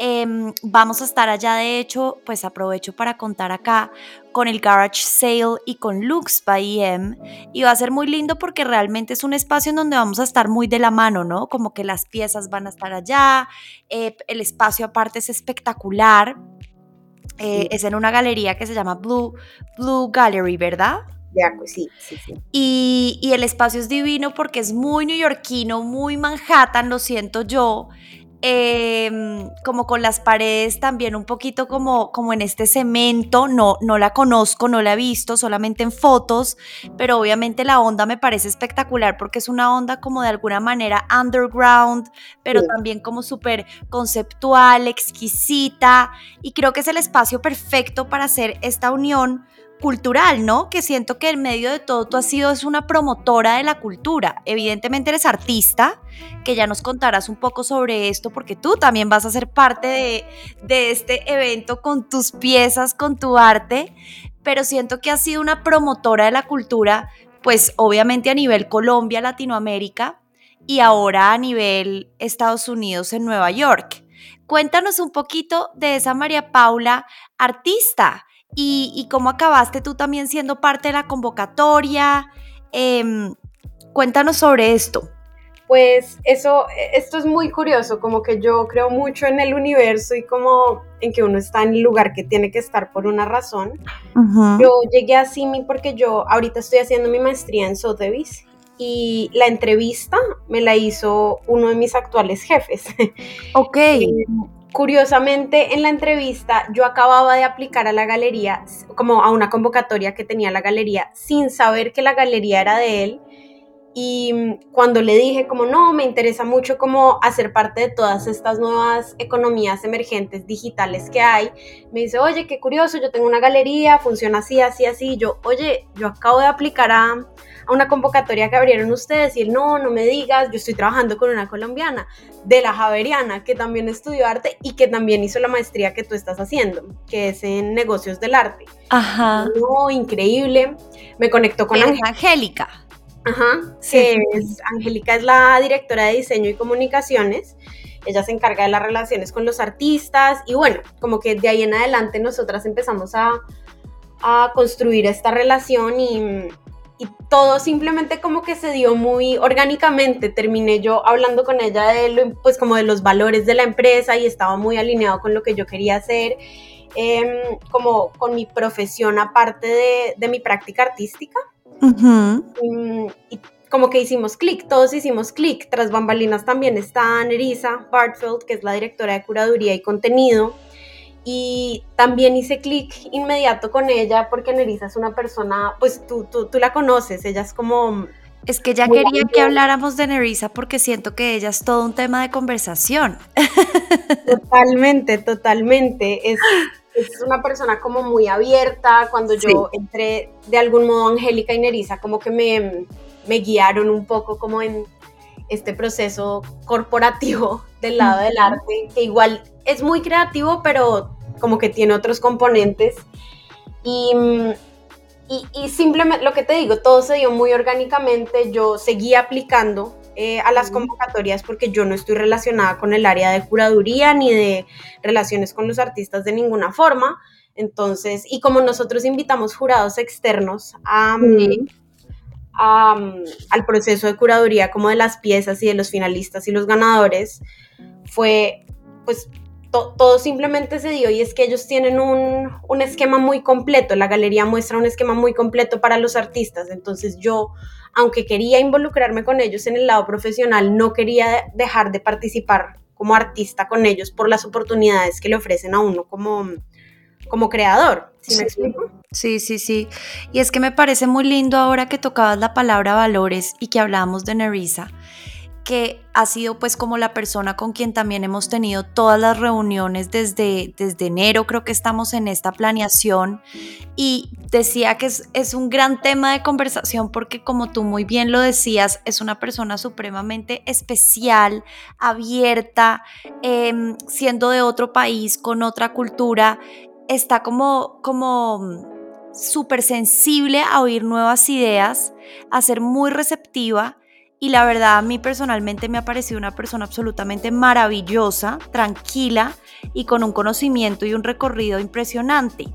Em, 0.00 0.52
vamos 0.62 1.02
a 1.02 1.04
estar 1.04 1.28
allá, 1.28 1.54
de 1.54 1.80
hecho, 1.80 2.18
pues 2.24 2.44
aprovecho 2.44 2.94
para 2.94 3.16
contar 3.16 3.50
acá 3.50 3.90
con 4.30 4.46
el 4.46 4.60
Garage 4.60 5.02
Sale 5.02 5.56
y 5.66 5.74
con 5.74 6.02
Lux 6.06 6.44
by 6.46 6.80
EM. 6.80 7.16
Y 7.52 7.64
va 7.64 7.72
a 7.72 7.76
ser 7.76 7.90
muy 7.90 8.06
lindo 8.06 8.38
porque 8.38 8.62
realmente 8.62 9.12
es 9.14 9.24
un 9.24 9.32
espacio 9.32 9.70
en 9.70 9.76
donde 9.76 9.96
vamos 9.96 10.20
a 10.20 10.24
estar 10.24 10.48
muy 10.48 10.68
de 10.68 10.78
la 10.78 10.92
mano, 10.92 11.24
¿no? 11.24 11.48
Como 11.48 11.74
que 11.74 11.82
las 11.82 12.04
piezas 12.04 12.48
van 12.48 12.66
a 12.66 12.70
estar 12.70 12.92
allá, 12.92 13.48
eh, 13.88 14.16
el 14.28 14.40
espacio 14.40 14.86
aparte 14.86 15.18
es 15.18 15.30
espectacular. 15.30 16.36
Eh, 17.38 17.68
es 17.72 17.82
en 17.82 17.96
una 17.96 18.12
galería 18.12 18.56
que 18.56 18.66
se 18.66 18.74
llama 18.74 18.94
Blue, 18.94 19.34
Blue 19.76 20.10
Gallery, 20.12 20.56
¿verdad? 20.56 21.00
Pues 21.56 21.72
sí, 21.72 21.88
sí, 21.98 22.16
sí. 22.24 22.34
Y, 22.52 23.18
y, 23.22 23.32
el 23.32 23.42
espacio 23.42 23.80
es 23.80 23.88
divino 23.88 24.34
porque 24.34 24.60
es 24.60 24.72
muy 24.72 25.06
neoyorquino, 25.06 25.82
muy 25.82 26.16
Manhattan, 26.16 26.88
lo 26.88 26.98
siento 26.98 27.42
yo. 27.42 27.88
Em, 28.40 29.50
como 29.64 29.88
con 29.88 30.00
las 30.00 30.20
paredes 30.20 30.78
también 30.78 31.16
un 31.16 31.24
poquito 31.24 31.66
como, 31.66 32.12
como 32.12 32.32
en 32.32 32.40
este 32.40 32.68
cemento, 32.68 33.48
no, 33.48 33.78
no 33.80 33.98
la 33.98 34.10
conozco, 34.10 34.68
no 34.68 34.80
la 34.80 34.92
he 34.92 34.96
visto, 34.96 35.36
solamente 35.36 35.82
en 35.82 35.90
fotos, 35.90 36.56
pero 36.96 37.18
obviamente 37.18 37.64
la 37.64 37.80
onda 37.80 38.06
me 38.06 38.16
parece 38.16 38.46
espectacular 38.46 39.16
porque 39.16 39.40
es 39.40 39.48
una 39.48 39.74
onda 39.76 39.98
como 39.98 40.22
de 40.22 40.28
alguna 40.28 40.60
manera 40.60 41.04
underground, 41.20 42.10
pero 42.44 42.62
también 42.62 43.00
como 43.00 43.24
súper 43.24 43.66
conceptual, 43.90 44.86
exquisita, 44.86 46.12
y 46.40 46.52
creo 46.52 46.72
que 46.72 46.80
es 46.80 46.88
el 46.88 46.96
espacio 46.96 47.42
perfecto 47.42 48.08
para 48.08 48.26
hacer 48.26 48.56
esta 48.62 48.92
unión 48.92 49.46
cultural, 49.80 50.44
¿no? 50.44 50.70
Que 50.70 50.82
siento 50.82 51.18
que 51.18 51.30
en 51.30 51.42
medio 51.42 51.70
de 51.70 51.78
todo 51.78 52.06
tú 52.06 52.16
has 52.16 52.26
sido 52.26 52.50
es 52.50 52.64
una 52.64 52.86
promotora 52.86 53.56
de 53.56 53.62
la 53.62 53.80
cultura. 53.80 54.42
Evidentemente 54.44 55.10
eres 55.10 55.26
artista, 55.26 56.00
que 56.44 56.54
ya 56.54 56.66
nos 56.66 56.82
contarás 56.82 57.28
un 57.28 57.36
poco 57.36 57.64
sobre 57.64 58.08
esto, 58.08 58.30
porque 58.30 58.56
tú 58.56 58.76
también 58.76 59.08
vas 59.08 59.24
a 59.24 59.30
ser 59.30 59.48
parte 59.48 59.86
de, 59.86 60.24
de 60.62 60.90
este 60.90 61.32
evento 61.32 61.80
con 61.80 62.08
tus 62.08 62.32
piezas, 62.32 62.94
con 62.94 63.16
tu 63.16 63.38
arte, 63.38 63.94
pero 64.42 64.64
siento 64.64 65.00
que 65.00 65.10
has 65.10 65.20
sido 65.20 65.40
una 65.40 65.62
promotora 65.62 66.24
de 66.24 66.32
la 66.32 66.46
cultura, 66.46 67.10
pues 67.42 67.72
obviamente 67.76 68.30
a 68.30 68.34
nivel 68.34 68.68
Colombia, 68.68 69.20
Latinoamérica, 69.20 70.20
y 70.66 70.80
ahora 70.80 71.32
a 71.32 71.38
nivel 71.38 72.12
Estados 72.18 72.68
Unidos 72.68 73.12
en 73.12 73.24
Nueva 73.24 73.50
York. 73.50 74.04
Cuéntanos 74.46 74.98
un 74.98 75.10
poquito 75.10 75.70
de 75.74 75.96
esa 75.96 76.14
María 76.14 76.52
Paula 76.52 77.06
artista 77.38 78.26
y, 78.54 79.06
cómo 79.10 79.30
acabaste 79.30 79.80
tú 79.80 79.94
también 79.94 80.28
siendo 80.28 80.60
parte 80.60 80.88
de 80.88 80.94
la 80.94 81.06
convocatoria. 81.06 82.26
Em, 82.72 83.34
cuéntanos 83.92 84.36
sobre 84.36 84.72
esto. 84.72 85.08
Pues 85.68 86.18
eso, 86.24 86.66
esto 86.94 87.18
es 87.18 87.26
muy 87.26 87.50
curioso, 87.50 88.00
como 88.00 88.22
que 88.22 88.40
yo 88.40 88.66
creo 88.68 88.88
mucho 88.88 89.26
en 89.26 89.38
el 89.38 89.52
universo 89.52 90.14
y 90.14 90.22
como 90.22 90.82
en 91.00 91.12
que 91.12 91.22
uno 91.22 91.38
está 91.38 91.62
en 91.62 91.74
el 91.74 91.82
lugar 91.82 92.14
que 92.14 92.24
tiene 92.24 92.50
que 92.50 92.58
estar 92.58 92.90
por 92.90 93.06
una 93.06 93.26
razón. 93.26 93.78
Yo 94.58 94.80
llegué 94.90 95.14
a 95.14 95.26
Simi 95.26 95.64
porque 95.64 95.92
yo 95.94 96.26
ahorita 96.28 96.60
estoy 96.60 96.78
haciendo 96.78 97.10
mi 97.10 97.20
maestría 97.20 97.68
en 97.68 97.76
Sotheby's 97.76 98.46
y 98.78 99.30
la 99.34 99.46
entrevista 99.46 100.16
me 100.48 100.62
la 100.62 100.74
hizo 100.74 101.40
uno 101.46 101.68
de 101.68 101.74
mis 101.74 101.94
actuales 101.94 102.42
jefes. 102.42 102.86
Ok. 103.54 103.76
Curiosamente, 104.72 105.74
en 105.74 105.82
la 105.82 105.88
entrevista 105.88 106.66
yo 106.74 106.84
acababa 106.84 107.34
de 107.36 107.44
aplicar 107.44 107.88
a 107.88 107.92
la 107.92 108.04
galería, 108.04 108.64
como 108.94 109.22
a 109.22 109.30
una 109.30 109.48
convocatoria 109.48 110.14
que 110.14 110.24
tenía 110.24 110.50
la 110.50 110.60
galería, 110.60 111.10
sin 111.14 111.50
saber 111.50 111.92
que 111.92 112.02
la 112.02 112.14
galería 112.14 112.60
era 112.60 112.78
de 112.78 113.04
él. 113.04 113.20
y 113.94 114.32
mm, 114.32 114.70
cuando 114.70 115.02
le 115.02 115.16
dije 115.16 115.48
como 115.48 115.64
no, 115.66 115.92
me 115.92 116.04
interesa 116.04 116.44
mucho 116.44 116.78
como 116.78 117.18
hacer 117.22 117.52
parte 117.52 117.80
de 117.80 117.90
todas 117.90 118.26
estas 118.26 118.58
nuevas 118.60 119.16
economías 119.18 119.82
emergentes 119.84 120.46
digitales 120.46 121.10
que 121.10 121.20
hay, 121.20 121.50
me 121.92 122.00
dice, 122.00 122.18
oye, 122.18 122.46
qué 122.46 122.60
curioso, 122.60 122.98
yo 122.98 123.10
tengo 123.10 123.26
una 123.26 123.40
galería, 123.40 123.98
funciona 123.98 124.38
así, 124.38 124.60
así, 124.60 124.84
así. 124.86 125.16
yo, 125.16 125.40
oye, 125.44 125.88
yo 125.96 126.08
acabo 126.08 126.38
de 126.40 126.46
aplicar 126.46 126.92
a, 126.92 127.26
a 127.68 127.72
una 127.72 127.86
convocatoria 127.86 128.48
que 128.48 128.56
abrieron 128.56 128.90
ustedes 128.90 129.36
y 129.36 129.42
él, 129.42 129.52
no, 129.52 129.78
no 129.78 129.90
me 129.90 130.04
digas, 130.04 130.48
yo 130.50 130.56
estoy 130.56 130.74
trabajando 130.74 131.18
con 131.18 131.30
una 131.30 131.48
colombiana 131.48 132.08
de 132.44 132.62
la 132.62 132.72
Javeriana 132.72 133.44
que 133.44 133.54
también 133.54 133.88
estudió 133.88 134.26
arte 134.26 134.56
y 134.62 134.74
que 134.74 134.88
también 134.88 135.22
hizo 135.22 135.38
la 135.38 135.48
maestría 135.48 135.92
que 135.92 136.02
tú 136.02 136.14
estás 136.14 136.40
haciendo, 136.40 136.82
que 137.06 137.28
es 137.28 137.44
en 137.44 137.74
negocios 137.74 138.20
del 138.20 138.34
arte. 138.34 138.64
Ajá. 138.88 139.46
No, 139.54 139.90
increíble. 139.90 140.76
Me 141.18 141.28
conectó 141.28 141.66
con 141.66 141.78
Angélica. 141.82 142.68
Ajá, 143.24 143.76
sí. 143.80 144.16
es, 144.32 144.58
Angélica 144.74 145.14
es 145.14 145.22
la 145.22 145.60
directora 145.60 146.06
de 146.06 146.14
diseño 146.14 146.48
y 146.48 146.54
comunicaciones. 146.54 147.56
Ella 148.06 148.22
se 148.22 148.32
encarga 148.32 148.64
de 148.64 148.70
las 148.70 148.82
relaciones 148.82 149.32
con 149.32 149.44
los 149.44 149.60
artistas 149.60 150.40
y 150.46 150.54
bueno, 150.54 150.80
como 151.00 151.20
que 151.20 151.34
de 151.34 151.48
ahí 151.48 151.62
en 151.62 151.74
adelante 151.74 152.20
nosotras 152.20 152.64
empezamos 152.64 153.14
a, 153.14 153.32
a 154.22 154.52
construir 154.54 155.04
esta 155.04 155.30
relación 155.30 156.00
y, 156.00 156.48
y, 156.98 157.08
todo 157.28 157.58
simplemente 157.58 158.20
como 158.20 158.42
que 158.42 158.56
se 158.56 158.72
dio 158.72 158.94
muy 158.94 159.36
orgánicamente. 159.36 160.28
Terminé 160.28 160.80
yo 160.80 161.06
hablando 161.06 161.44
con 161.44 161.60
ella 161.60 161.88
de 161.88 162.08
lo, 162.08 162.34
pues 162.42 162.58
como 162.58 162.76
de 162.76 162.82
los 162.82 163.02
valores 163.02 163.46
de 163.46 163.54
la 163.54 163.64
empresa 163.64 164.16
y 164.16 164.26
estaba 164.26 164.56
muy 164.56 164.78
alineado 164.78 165.20
con 165.20 165.34
lo 165.34 165.42
que 165.42 165.54
yo 165.54 165.66
quería 165.66 165.96
hacer. 165.96 166.36
Em, 166.94 167.58
como 167.70 168.12
con 168.18 168.34
mi 168.34 168.46
profesión 168.46 169.18
aparte 169.18 169.66
de, 169.66 170.14
de 170.16 170.28
mi 170.28 170.40
práctica 170.40 170.82
artística 170.82 171.38
y, 173.30 173.38
como 173.70 173.90
que 173.90 174.00
hicimos 174.00 174.36
clic, 174.36 174.66
todos 174.66 174.94
hicimos 174.94 175.32
clic. 175.32 175.68
Tras 175.70 175.90
bambalinas 175.90 176.44
también 176.44 176.78
está 176.78 177.22
Nerissa 177.24 177.86
Bartfeld, 177.92 178.44
que 178.44 178.54
es 178.54 178.64
la 178.64 178.72
directora 178.72 179.12
de 179.12 179.22
curaduría 179.22 179.74
y 179.74 179.82
contenido. 179.82 180.54
Y 181.30 181.84
también 181.94 182.38
hice 182.38 182.58
clic 182.58 182.94
inmediato 183.12 183.70
con 183.70 183.90
ella 183.90 184.30
porque 184.30 184.54
Nerissa 184.54 184.86
es 184.86 184.96
una 184.96 185.14
persona, 185.14 185.74
pues 185.78 186.06
tú, 186.06 186.24
tú, 186.24 186.46
tú 186.46 186.58
la 186.58 186.72
conoces, 186.72 187.22
ella 187.26 187.42
es 187.42 187.52
como 187.52 188.06
es 188.46 188.60
que 188.60 188.72
ya 188.72 188.88
quería 188.88 189.24
que 189.30 189.42
habláramos 189.42 189.98
de 189.98 190.06
Nerissa 190.06 190.48
porque 190.48 190.78
siento 190.78 191.14
que 191.14 191.34
ella 191.34 191.50
es 191.50 191.62
todo 191.64 191.84
un 191.84 191.92
tema 191.92 192.22
de 192.22 192.30
conversación. 192.30 193.18
Totalmente, 194.26 195.18
totalmente. 195.18 196.32
Es, 196.32 196.40
es 196.94 197.10
una 197.20 197.42
persona 197.42 197.78
como 197.78 198.02
muy 198.02 198.26
abierta. 198.26 199.08
Cuando 199.10 199.34
yo 199.34 199.68
entré, 199.74 200.30
de 200.46 200.56
algún 200.56 200.86
modo, 200.86 201.10
Angélica 201.10 201.52
y 201.52 201.58
Nerissa 201.58 201.98
como 201.98 202.18
que 202.18 202.30
me, 202.30 202.86
me 203.26 203.40
guiaron 203.40 203.90
un 203.90 204.06
poco 204.06 204.38
como 204.38 204.62
en 204.62 204.86
este 205.50 205.74
proceso 205.74 206.40
corporativo 206.64 207.62
del 207.82 207.98
lado 207.98 208.22
del 208.22 208.38
arte, 208.38 208.88
que 208.94 209.02
igual 209.02 209.42
es 209.66 209.82
muy 209.82 210.00
creativo, 210.00 210.62
pero 210.62 211.17
como 211.38 211.58
que 211.58 211.68
tiene 211.68 211.94
otros 211.94 212.20
componentes. 212.20 212.96
Y, 213.84 214.12
y, 215.54 215.68
simplemente 215.68 216.24
lo 216.24 216.32
que 216.32 216.42
te 216.42 216.54
digo, 216.54 216.78
todo 216.78 217.02
se 217.02 217.14
dio 217.14 217.30
muy 217.30 217.52
orgánicamente, 217.52 218.50
yo 218.50 218.78
seguí 218.78 219.14
aplicando 219.14 219.98
eh, 220.16 220.40
a 220.40 220.52
las 220.52 220.70
convocatorias 220.70 221.42
porque 221.42 221.70
yo 221.70 221.84
no 221.84 221.94
estoy 221.94 222.16
relacionada 222.16 222.78
con 222.78 222.92
el 222.92 223.06
área 223.06 223.30
de 223.30 223.46
curaduría 223.46 224.14
ni 224.14 224.32
de 224.34 224.66
relaciones 225.02 225.54
con 225.54 225.68
los 225.68 225.78
artistas 225.78 226.24
de 226.24 226.32
ninguna 226.32 226.72
forma. 226.72 227.18
Entonces, 227.54 228.24
y 228.28 228.40
como 228.40 228.60
nosotros 228.60 229.04
invitamos 229.04 229.54
jurados 229.54 229.98
externos 229.98 230.74
a, 230.84 231.18
al 233.50 233.66
proceso 233.66 234.06
de 234.06 234.16
curaduría 234.16 234.70
como 234.70 234.88
de 234.88 234.96
las 234.96 235.18
piezas 235.18 235.62
y 235.62 235.66
de 235.66 235.74
los 235.74 235.90
finalistas 235.90 236.48
y 236.48 236.52
los 236.52 236.66
ganadores, 236.66 237.40
fue 238.06 238.64
pues 239.04 239.28
todo 239.96 240.18
simplemente 240.18 240.78
se 240.78 240.90
dio 240.90 241.10
y 241.10 241.20
es 241.20 241.34
que 241.34 241.44
ellos 241.44 241.66
tienen 241.66 242.00
un, 242.00 242.50
un, 242.68 242.82
esquema 242.82 243.18
muy 243.18 243.42
completo, 243.42 243.96
la 243.96 244.08
galería 244.08 244.44
muestra 244.44 244.78
un 244.78 244.86
esquema 244.86 245.14
muy 245.14 245.34
completo 245.34 245.80
para 245.80 245.98
los 245.98 246.16
artistas, 246.16 246.70
entonces 246.70 247.18
yo, 247.18 247.52
aunque 247.94 248.26
quería 248.26 248.60
involucrarme 248.60 249.24
con 249.24 249.40
ellos 249.40 249.66
en 249.66 249.76
el 249.76 249.86
lado 249.86 250.06
profesional, 250.06 250.76
no 250.76 250.92
quería 250.92 251.44
dejar 251.54 251.92
de 251.92 252.00
participar 252.00 252.76
como 252.94 253.14
artista 253.14 253.68
con 253.68 253.86
ellos 253.86 254.10
por 254.10 254.28
las 254.28 254.44
oportunidades 254.44 255.20
que 255.20 255.28
le 255.28 255.36
ofrecen 255.36 255.74
a 255.74 255.80
uno 255.80 256.04
como, 256.04 256.48
como 257.28 257.48
creador. 257.48 258.12
¿Sí, 258.20 258.36
me 258.36 258.42
explico? 258.42 258.90
Sí, 259.12 259.40
sí, 259.40 259.58
sí. 259.58 259.88
Y 260.32 260.40
es 260.40 260.50
que 260.50 260.60
me 260.60 260.72
parece 260.72 261.06
muy 261.06 261.24
lindo 261.24 261.56
ahora 261.56 261.88
que 261.88 261.96
tocabas 261.96 262.38
la 262.38 262.52
palabra 262.54 262.94
valores 262.94 263.54
y 263.60 263.68
que 263.68 263.80
hablábamos 263.80 264.24
de 264.24 264.34
Nerissa 264.34 264.90
que 265.68 266.00
ha 266.14 266.24
sido 266.24 266.58
pues 266.58 266.78
como 266.78 266.96
la 266.96 267.12
persona 267.12 267.54
con 267.54 267.74
quien 267.74 267.92
también 267.92 268.24
hemos 268.24 268.48
tenido 268.48 268.84
todas 268.84 269.20
las 269.20 269.38
reuniones 269.38 270.10
desde, 270.10 270.72
desde 270.78 271.08
enero, 271.08 271.46
creo 271.46 271.62
que 271.62 271.72
estamos 271.72 272.14
en 272.14 272.26
esta 272.26 272.52
planeación. 272.52 273.42
Y 273.94 274.30
decía 274.50 274.96
que 274.96 275.04
es, 275.04 275.28
es 275.34 275.52
un 275.52 275.68
gran 275.68 276.00
tema 276.00 276.32
de 276.32 276.42
conversación 276.42 277.12
porque 277.12 277.44
como 277.44 277.70
tú 277.70 277.84
muy 277.84 278.04
bien 278.04 278.32
lo 278.32 278.40
decías, 278.40 279.02
es 279.04 279.20
una 279.20 279.38
persona 279.38 279.76
supremamente 279.76 280.62
especial, 280.64 281.64
abierta, 281.98 283.02
em, 283.42 283.98
siendo 284.08 284.48
de 284.48 284.62
otro 284.62 284.94
país, 284.94 285.36
con 285.36 285.62
otra 285.62 285.92
cultura, 285.92 286.60
está 287.08 287.42
como... 287.42 288.00
como 288.02 288.96
súper 289.30 289.82
sensible 289.82 290.62
a 290.62 290.80
oír 290.80 291.04
nuevas 291.04 291.48
ideas, 291.48 292.12
a 292.50 292.60
ser 292.60 292.80
muy 292.80 293.10
receptiva 293.10 293.98
y 294.40 294.50
la 294.50 294.64
verdad 294.64 294.98
a 294.98 295.02
mí 295.02 295.18
personalmente 295.18 295.88
me 295.88 295.98
ha 295.98 296.04
parecido 296.04 296.38
una 296.38 296.54
persona 296.54 296.84
absolutamente 296.84 297.50
maravillosa, 297.50 298.58
tranquila 298.72 299.56
y 299.94 300.04
con 300.04 300.22
un 300.22 300.32
conocimiento 300.32 301.06
y 301.06 301.14
un 301.14 301.24
recorrido 301.24 301.78
impresionante. 301.80 302.66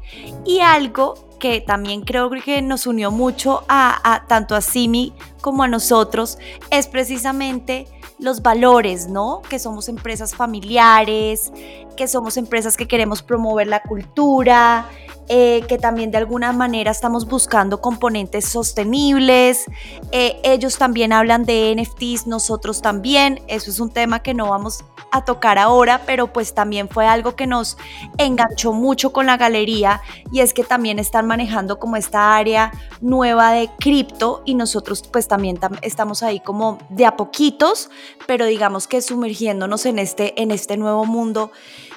Y 0.46 0.60
algo 0.60 1.16
que 1.40 1.62
también 1.62 2.02
creo 2.02 2.30
que 2.30 2.62
nos 2.62 2.88
unió 2.88 3.12
mucho 3.12 3.64
a, 3.68 4.24
tanto 4.28 4.56
a 4.56 4.62
Simi 4.62 5.14
como 5.42 5.64
a 5.64 5.68
nosotros 5.68 6.38
es 6.70 6.88
precisamente 6.88 7.88
los 8.20 8.42
valores, 8.42 9.08
¿no? 9.08 9.42
Que 9.50 9.60
somos 9.60 9.90
empresas 9.90 10.36
familiares, 10.36 11.52
que 11.98 12.08
somos 12.08 12.38
empresas 12.38 12.78
que 12.78 12.88
queremos 12.88 13.22
promover 13.22 13.68
la 13.68 13.82
cultura, 13.82 14.88
eh, 15.30 15.64
que 15.68 15.78
también 15.78 16.12
de 16.12 16.18
alguna 16.18 16.52
manera 16.52 16.92
estamos 16.92 17.26
buscando 17.28 17.82
componentes 17.82 18.46
sostenibles. 18.46 19.66
Eh, 20.12 20.40
ellos 20.44 20.78
también 20.78 21.14
hablan 21.14 21.46
de 21.46 21.74
NFTs, 21.76 22.28
nosotros 22.28 22.82
también. 22.82 23.42
Eso 23.48 23.70
es 23.70 23.80
un 23.80 23.90
tema 23.90 24.22
que 24.22 24.34
no 24.34 24.50
vamos 24.50 24.84
a 25.12 25.24
tocar 25.24 25.60
ahora, 25.60 26.02
pero 26.06 26.34
pues 26.34 26.54
también 26.54 26.90
fue 26.90 27.06
algo 27.06 27.36
que 27.36 27.48
nos 27.48 27.78
enganchó 28.18 28.74
mucho 28.74 29.14
con 29.14 29.28
la 29.28 29.38
galería 29.38 30.02
y 30.32 30.40
es 30.40 30.54
que 30.54 30.64
también 30.64 30.98
están 31.00 31.28
manejando 31.28 31.80
como 31.80 31.98
esta 31.98 32.36
área 32.36 32.72
nueva 33.00 33.52
de 33.52 33.70
cripto 33.80 34.42
y 34.44 34.56
nosotros 34.56 35.04
pues 35.12 35.28
también 35.28 35.60
estamos 35.84 36.24
ahí 36.24 36.40
como 36.40 36.80
de 36.90 37.06
a 37.06 37.16
poquitos, 37.16 37.92
pero 38.26 38.46
digamos 38.46 38.88
que 38.88 39.02
sumergiéndonos 39.02 39.86
en 39.86 40.00
este, 40.00 40.42
en 40.42 40.52
este 40.52 40.78
nuevo 40.78 41.06
mundo 41.06 41.52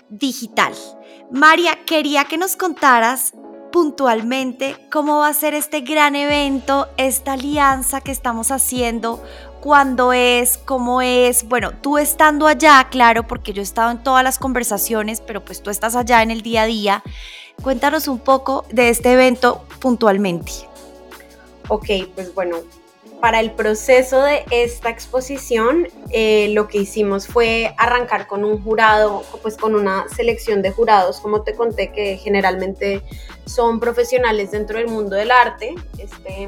digital. 0.08 0.74
María, 1.30 1.84
quería 1.84 2.24
que 2.24 2.38
nos 2.38 2.56
contaras 2.56 3.32
puntualmente 3.72 4.76
cómo 4.90 5.18
va 5.18 5.28
a 5.28 5.34
ser 5.34 5.54
este 5.54 5.80
gran 5.80 6.16
evento, 6.16 6.88
esta 6.96 7.34
alianza 7.34 8.00
que 8.00 8.10
estamos 8.10 8.50
haciendo, 8.50 9.22
cuándo 9.60 10.12
es, 10.12 10.58
cómo 10.58 11.02
es. 11.02 11.46
Bueno, 11.46 11.72
tú 11.82 11.98
estando 11.98 12.46
allá, 12.46 12.86
claro, 12.90 13.26
porque 13.26 13.52
yo 13.52 13.60
he 13.60 13.64
estado 13.64 13.90
en 13.90 14.02
todas 14.02 14.24
las 14.24 14.38
conversaciones, 14.38 15.20
pero 15.20 15.44
pues 15.44 15.62
tú 15.62 15.70
estás 15.70 15.94
allá 15.94 16.22
en 16.22 16.30
el 16.30 16.42
día 16.42 16.62
a 16.62 16.66
día. 16.66 17.02
Cuéntanos 17.62 18.08
un 18.08 18.18
poco 18.18 18.64
de 18.70 18.90
este 18.90 19.12
evento 19.12 19.64
puntualmente. 19.80 20.52
Ok, 21.68 21.86
pues 22.14 22.32
bueno, 22.34 22.58
para 23.20 23.40
el 23.40 23.52
proceso 23.52 24.22
de 24.22 24.44
esta 24.50 24.90
exposición, 24.90 25.88
eh, 26.10 26.48
lo 26.52 26.68
que 26.68 26.78
hicimos 26.78 27.26
fue 27.26 27.74
arrancar 27.78 28.26
con 28.26 28.44
un 28.44 28.62
jurado, 28.62 29.24
pues 29.42 29.56
con 29.56 29.74
una 29.74 30.06
selección 30.14 30.62
de 30.62 30.70
jurados, 30.70 31.20
como 31.20 31.42
te 31.42 31.54
conté, 31.54 31.92
que 31.92 32.16
generalmente 32.16 33.02
son 33.46 33.80
profesionales 33.80 34.50
dentro 34.50 34.78
del 34.78 34.88
mundo 34.88 35.16
del 35.16 35.30
arte. 35.30 35.74
Este, 35.98 36.46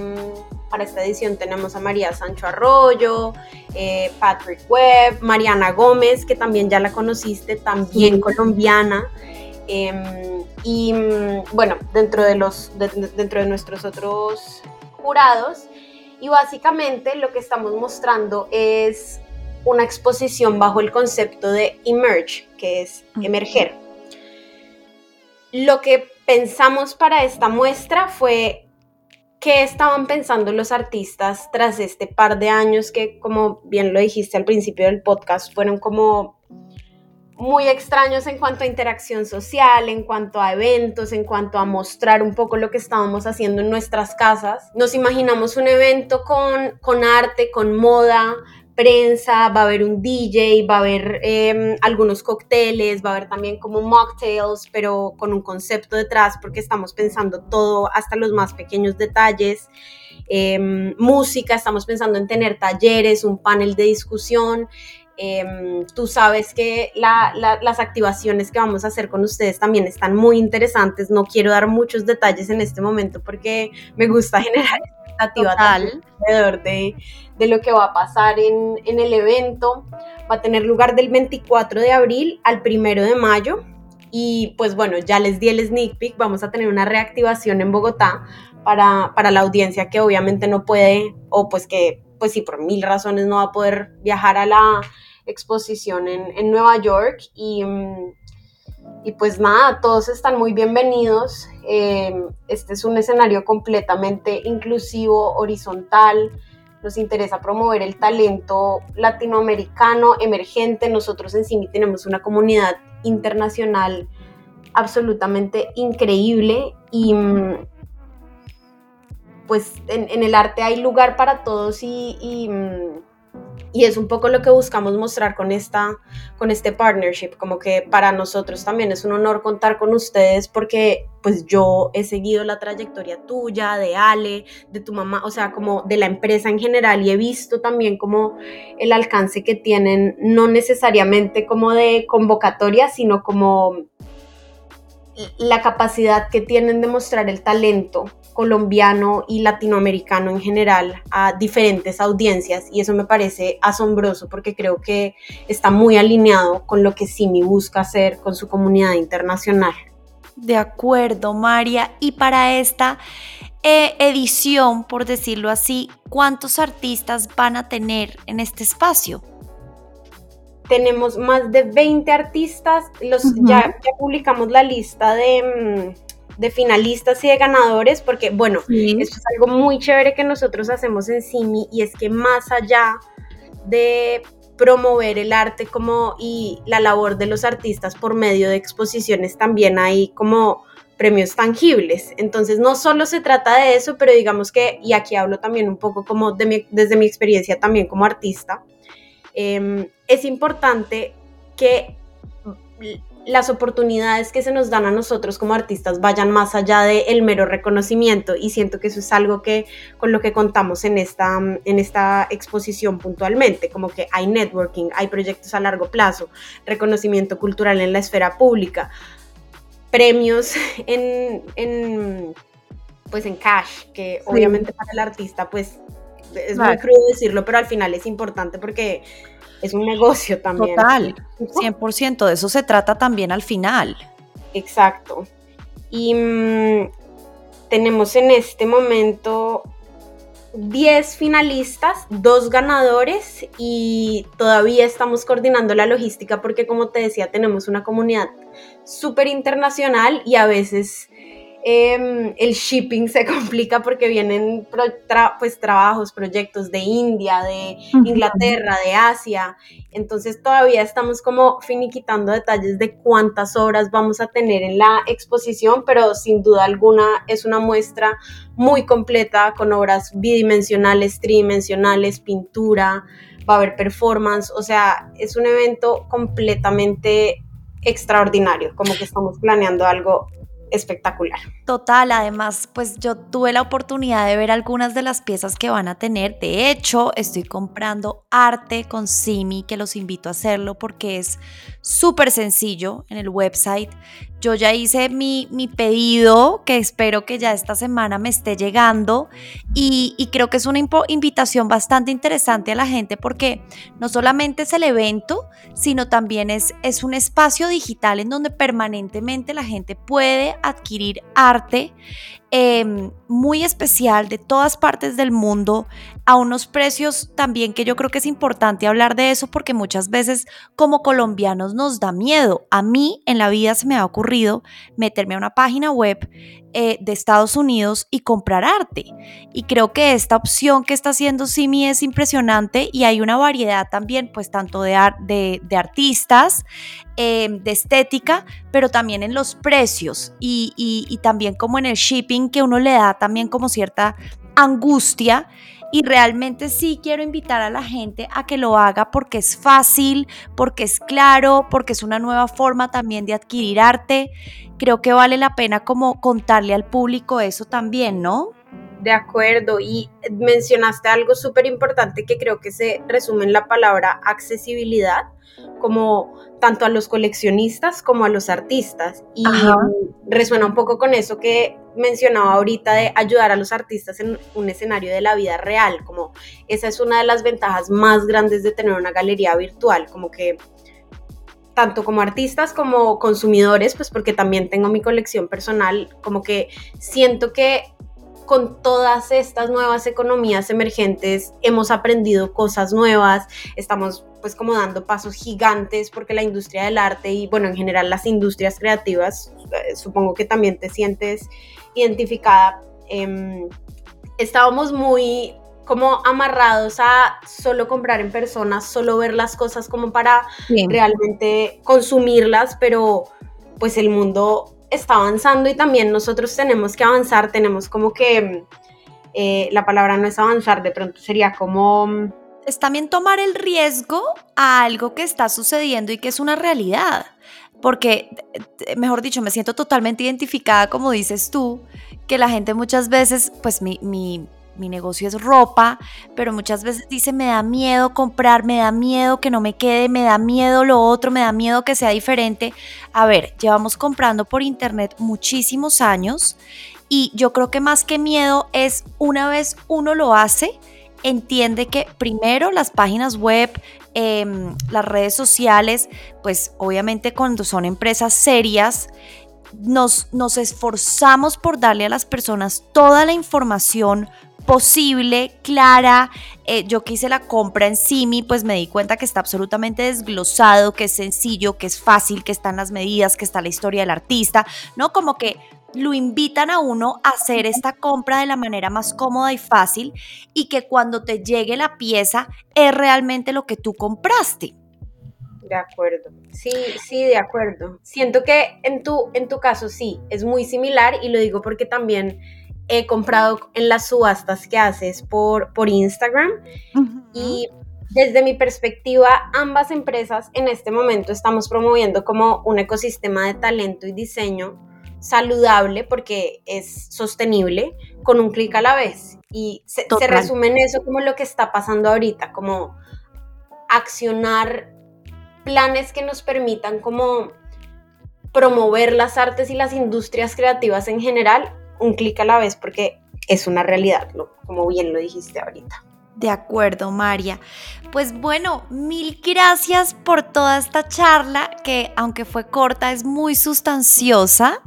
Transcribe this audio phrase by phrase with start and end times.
[0.69, 3.33] para esta edición tenemos a María Sancho Arroyo,
[3.75, 9.09] eh, Patrick Webb, Mariana Gómez, que también ya la conociste, también colombiana.
[9.67, 15.65] Em, y mm, bueno, dentro de, los, dentro de nuestros otros jurados,
[16.21, 19.21] y básicamente lo que estamos mostrando es
[19.65, 23.75] una exposición bajo el concepto de emerge, que es emerger.
[25.53, 28.67] Lo que pensamos para esta muestra fue
[29.41, 34.37] qué estaban pensando los artistas tras este par de años que, como bien lo dijiste
[34.37, 36.38] al principio del podcast, fueron como
[37.39, 42.23] muy extraños en cuanto a interacción social, en cuanto a eventos, en cuanto a mostrar
[42.23, 44.71] un poco lo que estábamos haciendo en nuestras casas.
[44.75, 48.35] Nos imaginamos un evento con, con arte, con moda,
[48.75, 53.29] prensa, va a haber un DJ, va a haber em, algunos cócteles, va a haber
[53.29, 58.55] también como mocktails, pero con un concepto detrás porque estamos pensando todo hasta los más
[58.55, 59.69] pequeños detalles.
[60.29, 64.69] Em, música, estamos pensando en tener talleres, un panel de discusión.
[65.21, 70.39] Em, tú sabes que las activaciones que vamos a hacer con ustedes también están muy
[70.39, 71.11] interesantes.
[71.11, 76.95] No quiero dar muchos detalles en este momento porque me gusta generar expectativa alrededor de,
[77.37, 79.87] de, lo que va a pasar en, en, el evento.
[80.31, 83.65] Va a tener lugar del 24 de abril al 1 de mayo.
[84.13, 86.17] Y pues bueno, ya les di el sneak peek.
[86.17, 88.23] Vamos a tener una reactivación en Bogotá
[88.63, 92.83] para, para la audiencia que obviamente no puede, o pues que, pues sí, por mil
[92.83, 94.81] razones no va a poder viajar a la
[95.29, 97.23] exposición en, en Nueva York.
[97.35, 97.65] Y.
[97.65, 98.13] Mm,
[99.05, 101.49] y pues nada, todos están muy bienvenidos.
[101.67, 102.13] Eh,
[102.49, 106.31] este es un escenario completamente inclusivo, horizontal.
[106.83, 110.89] Nos interesa promover el talento latinoamericano emergente.
[110.89, 114.09] Nosotros en CIMI tenemos una comunidad internacional
[114.75, 117.67] absolutamente increíble y mm,
[119.47, 123.08] pues en, el arte hay lugar para todos y mm,
[123.73, 125.97] y es un poco lo que buscamos mostrar con, esta,
[126.39, 131.07] con este partnership, como que para nosotros también es un honor contar con ustedes porque
[131.23, 135.83] pues yo he seguido la trayectoria tuya, de Ale, de tu mamá, o sea, como
[135.83, 138.39] de la empresa en general y he visto también como
[138.79, 143.85] el alcance que tienen, no necesariamente como de convocatoria, sino como
[145.37, 152.01] la capacidad que tienen de mostrar el talento colombiano y latinoamericano en general a diferentes
[152.01, 155.17] audiencias y eso me parece asombroso porque creo que
[155.49, 159.75] está muy alineado con lo que Simi busca hacer con su comunidad internacional.
[160.37, 161.97] De acuerdo, María.
[161.99, 162.99] Y para esta
[163.65, 169.21] eh, edición, por decirlo así, ¿cuántos artistas van a tener en este espacio?
[170.69, 177.23] Tenemos más de 20 artistas, los, ya, ya publicamos la lista de, mm, de finalistas
[177.25, 181.69] y de ganadores, porque bueno, esto es algo muy chévere que nosotros hacemos en CIMI
[181.73, 182.97] y es que más allá
[183.67, 184.23] de
[184.57, 189.79] promover el arte como y la labor de los artistas por medio de exposiciones también
[189.79, 190.65] hay como
[190.99, 192.13] premios tangibles.
[192.19, 195.77] Entonces no solo se trata de eso, pero digamos que, y aquí hablo también un
[195.77, 198.63] poco como de desde mi experiencia también como artista,
[199.39, 201.15] em, es importante
[201.57, 201.97] que
[203.25, 207.45] las oportunidades que se nos dan a nosotros como artistas vayan más allá del mero
[207.45, 209.67] reconocimiento y siento que eso es algo que
[209.99, 215.09] con lo que contamos en esta, en esta exposición puntualmente, como que hay networking, hay
[215.09, 216.31] proyectos a largo plazo,
[216.65, 218.91] reconocimiento cultural en la esfera pública,
[219.91, 220.55] premios
[220.87, 222.35] en, en
[223.11, 225.79] pues en cash, que obviamente para el artista pues
[226.35, 229.03] es muy crudo decirlo, pero al final es importante porque
[229.63, 230.77] es un negocio también.
[230.77, 233.97] Total, 100%, de eso se trata también al final.
[234.55, 235.27] Exacto.
[235.91, 236.91] Y mm,
[237.69, 239.63] tenemos en este momento
[240.55, 247.69] 10 finalistas, dos ganadores y todavía estamos coordinando la logística porque como te decía tenemos
[247.69, 248.31] una comunidad
[248.85, 251.11] súper internacional y a veces
[251.65, 254.67] Em, el shipping se complica porque vienen
[255.39, 259.57] pues trabajos, proyectos de India, de Inglaterra, de Asia.
[259.91, 265.85] Entonces todavía estamos como finiquitando detalles de cuántas obras vamos a tener en la exposición,
[265.85, 268.19] pero sin duda alguna es una muestra
[268.55, 273.05] muy completa con obras bidimensionales, tridimensionales, pintura,
[273.49, 277.43] va a haber performance, o sea, es un evento completamente
[277.83, 280.29] extraordinario, como que estamos planeando algo
[280.71, 281.39] espectacular.
[281.69, 285.87] Total, además, pues yo tuve la oportunidad de ver algunas de las piezas que van
[285.87, 286.39] a tener.
[286.41, 291.39] De hecho, estoy comprando arte con Simi, que los invito a hacerlo porque es
[291.83, 293.91] súper sencillo en el website.
[294.41, 299.29] Yo ya hice mi, pedido, que espero que ya esta semana me esté llegando,
[299.75, 300.79] y, creo que es una
[301.09, 303.63] invitación bastante interesante a la gente porque
[303.99, 309.55] no solamente es el evento, sino también es, es un espacio digital en donde permanentemente
[309.55, 311.93] la gente puede adquirir arte parte
[312.51, 315.87] Em, muy especial de todas partes del mundo
[316.25, 320.09] a unos precios también que yo creo que es importante hablar de eso porque muchas
[320.09, 322.67] veces como colombianos nos da miedo.
[322.71, 324.63] A mí en la vida se me ha ocurrido
[324.97, 326.27] meterme a una página web
[326.75, 329.07] eh, de Estados Unidos y comprar arte.
[329.55, 333.89] Y creo que esta opción que está haciendo Simi es impresionante y hay una variedad
[333.91, 336.65] también, pues tanto de, de, artistas,
[337.17, 342.38] em, de estética, pero también en los precios y, y también como en el shipping
[342.49, 344.15] que uno le da también como cierta
[344.55, 345.49] angustia
[345.91, 350.29] y realmente sí quiero invitar a la gente a que lo haga porque es fácil,
[350.55, 354.31] porque es claro, porque es una nueva forma también de adquirir arte.
[354.79, 358.51] Creo que vale la pena como contarle al público eso también, ¿no?
[359.01, 364.21] De acuerdo, y mencionaste algo súper importante que creo que se resume en la palabra
[364.25, 365.29] accesibilidad,
[365.81, 369.25] como tanto a los coleccionistas como a los artistas.
[369.35, 369.45] Y
[370.29, 374.69] resuena un poco con eso que mencionaba ahorita de ayudar a los artistas en un
[374.71, 376.33] escenario de la vida real, como
[376.69, 380.57] esa es una de las ventajas más grandes de tener una galería virtual, como que
[381.75, 387.53] tanto como artistas como consumidores, pues porque también tengo mi colección personal, como que siento
[387.53, 387.85] que
[388.47, 395.35] con todas estas nuevas economías emergentes hemos aprendido cosas nuevas, estamos pues como dando pasos
[395.35, 400.35] gigantes porque la industria del arte y bueno en general las industrias creativas, eh, supongo
[400.35, 401.49] que también te sientes
[401.95, 403.69] identificada, em,
[404.39, 410.47] estábamos muy como amarrados a solo comprar en personas, solo ver las cosas como para
[410.91, 413.25] realmente consumirlas, pero
[413.79, 418.65] pues el mundo está avanzando y también nosotros tenemos que avanzar, tenemos como que,
[419.35, 422.33] eh, la palabra no es avanzar, de pronto sería como...
[422.67, 424.23] Es también tomar el riesgo
[424.57, 427.27] a algo que está sucediendo y que es una realidad.
[427.81, 428.29] Porque,
[428.97, 431.81] mejor dicho, me siento totalmente identificada, como dices tú,
[432.27, 434.47] que la gente muchas veces, pues mi, mi
[434.79, 435.99] mi negocio es ropa,
[436.35, 440.09] pero muchas veces dice, me da miedo comprar, me da miedo que no me quede,
[440.09, 442.73] me da miedo lo otro, me da miedo que sea diferente.
[443.13, 446.57] A ver, llevamos comprando por internet muchísimos años
[447.09, 450.79] y yo creo que más que miedo es una vez uno lo hace,
[451.23, 453.71] entiende que primero las páginas web,
[454.15, 456.09] em, las redes sociales,
[456.43, 459.09] pues obviamente cuando son empresas serias,
[459.75, 464.29] nos, nos esforzamos por darle a las personas toda la información
[464.69, 466.31] posible, clara.
[466.67, 470.03] Eh, yo que hice la compra en Simi, pues me di cuenta que está absolutamente
[470.03, 474.03] desglosado, que es sencillo, que es fácil, que están las medidas, que está la historia
[474.03, 475.11] del artista, ¿no?
[475.13, 475.57] Como que
[475.95, 480.13] lo invitan a uno a hacer esta compra de la manera más cómoda y fácil
[480.55, 484.75] y que cuando te llegue la pieza es realmente lo que tú compraste.
[485.63, 486.31] De acuerdo.
[486.53, 486.73] Sí,
[487.07, 487.99] sí, de acuerdo.
[488.03, 491.85] Siento que en tu, en tu caso sí, es muy similar y lo digo porque
[491.85, 492.41] también
[492.89, 496.51] he comprado en las subastas que haces por, por Instagram.
[497.35, 497.69] Y
[498.11, 504.07] desde mi perspectiva, ambas empresas en este momento estamos promoviendo como un ecosistema de talento
[504.07, 504.88] y diseño
[505.21, 509.39] saludable porque es sostenible con un clic a la vez.
[509.51, 512.97] Y se, se, resume en eso como lo que está pasando ahorita, como
[513.89, 514.93] accionar
[515.65, 517.53] planes que nos permitan como
[518.53, 523.21] promover las artes y las industrias creativas en general un clic a la vez porque
[523.49, 524.29] es una realidad,
[524.67, 526.05] como bien lo dijiste ahorita.
[526.39, 527.59] De acuerdo, María.
[528.13, 534.81] Pues bueno, mil gracias por toda esta charla que aunque fue corta es muy sustanciosa.